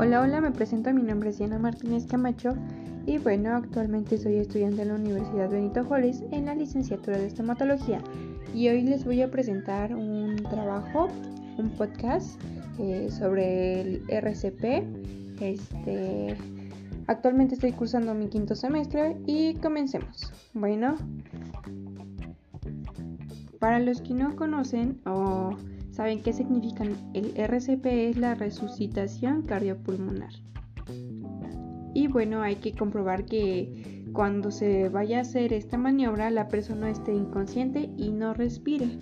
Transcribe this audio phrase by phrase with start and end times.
[0.00, 2.54] Hola, hola, me presento, mi nombre es Diana Martínez Camacho
[3.04, 8.00] y bueno, actualmente soy estudiante en la Universidad Benito Juárez en la licenciatura de estomatología
[8.54, 11.08] y hoy les voy a presentar un trabajo,
[11.58, 12.40] un podcast
[12.78, 14.84] eh, sobre el RCP.
[15.40, 16.36] Este,
[17.08, 20.32] actualmente estoy cursando mi quinto semestre y comencemos.
[20.54, 20.96] Bueno,
[23.58, 25.56] para los que no conocen o
[25.98, 27.84] ¿Saben qué significa el RCP?
[27.86, 30.30] Es la resucitación cardiopulmonar.
[31.92, 36.88] Y bueno, hay que comprobar que cuando se vaya a hacer esta maniobra la persona
[36.88, 39.00] esté inconsciente y no respire.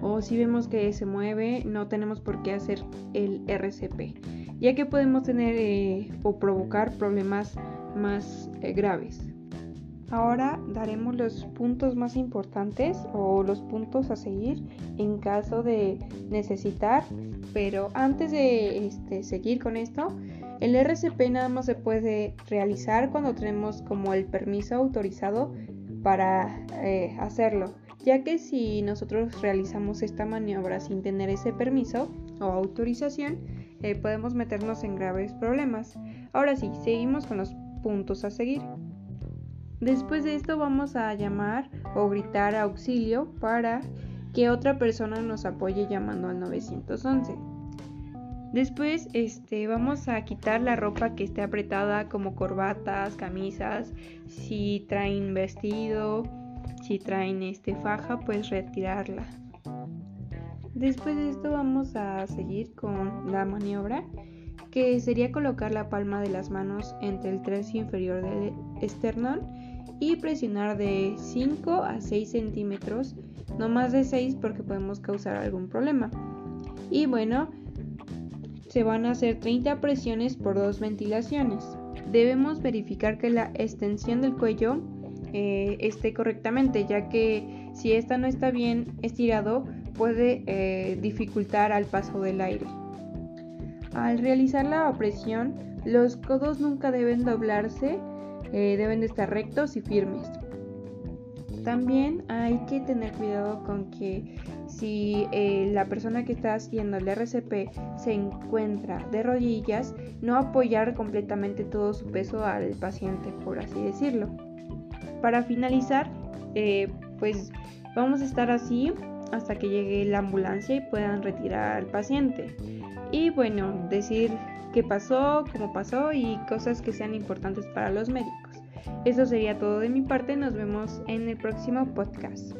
[0.00, 4.86] O si vemos que se mueve, no tenemos por qué hacer el RCP, ya que
[4.86, 7.56] podemos tener eh, o provocar problemas
[7.94, 9.35] más eh, graves.
[10.10, 14.62] Ahora daremos los puntos más importantes o los puntos a seguir
[14.98, 15.98] en caso de
[16.30, 17.02] necesitar,
[17.52, 20.12] pero antes de este, seguir con esto,
[20.60, 25.52] el RCP nada más se puede realizar cuando tenemos como el permiso autorizado
[26.02, 32.08] para eh, hacerlo, ya que si nosotros realizamos esta maniobra sin tener ese permiso
[32.40, 33.38] o autorización,
[33.82, 35.98] eh, podemos meternos en graves problemas.
[36.32, 38.62] Ahora sí, seguimos con los puntos a seguir.
[39.80, 43.82] Después de esto vamos a llamar o gritar auxilio para
[44.32, 47.34] que otra persona nos apoye llamando al 911.
[48.52, 53.92] Después este, vamos a quitar la ropa que esté apretada como corbatas, camisas,
[54.28, 56.22] si traen vestido,
[56.82, 59.24] si traen este, faja, pues retirarla.
[60.74, 64.04] Después de esto vamos a seguir con la maniobra
[64.70, 69.40] que sería colocar la palma de las manos entre el tercio inferior del esternón
[70.00, 73.14] y presionar de 5 a 6 centímetros,
[73.58, 76.10] no más de 6 porque podemos causar algún problema.
[76.90, 77.50] Y bueno,
[78.68, 81.64] se van a hacer 30 presiones por dos ventilaciones.
[82.12, 84.82] Debemos verificar que la extensión del cuello
[85.32, 89.64] eh, esté correctamente, ya que si esta no está bien estirado
[89.94, 92.66] puede eh, dificultar al paso del aire.
[93.94, 95.54] Al realizar la opresión,
[95.86, 98.00] los codos nunca deben doblarse,
[98.52, 100.28] eh, deben de estar rectos y firmes.
[101.62, 104.36] También hay que tener cuidado con que
[104.66, 110.94] si eh, la persona que está haciendo el RCP se encuentra de rodillas, no apoyar
[110.94, 114.28] completamente todo su peso al paciente, por así decirlo.
[115.22, 116.10] Para finalizar,
[116.54, 116.88] eh,
[117.18, 117.52] pues
[117.94, 118.92] vamos a estar así
[119.32, 122.54] hasta que llegue la ambulancia y puedan retirar al paciente
[123.12, 124.30] y bueno, decir
[124.76, 128.60] qué pasó, cómo pasó y cosas que sean importantes para los médicos.
[129.06, 132.54] Eso sería todo de mi parte, nos vemos en el próximo podcast.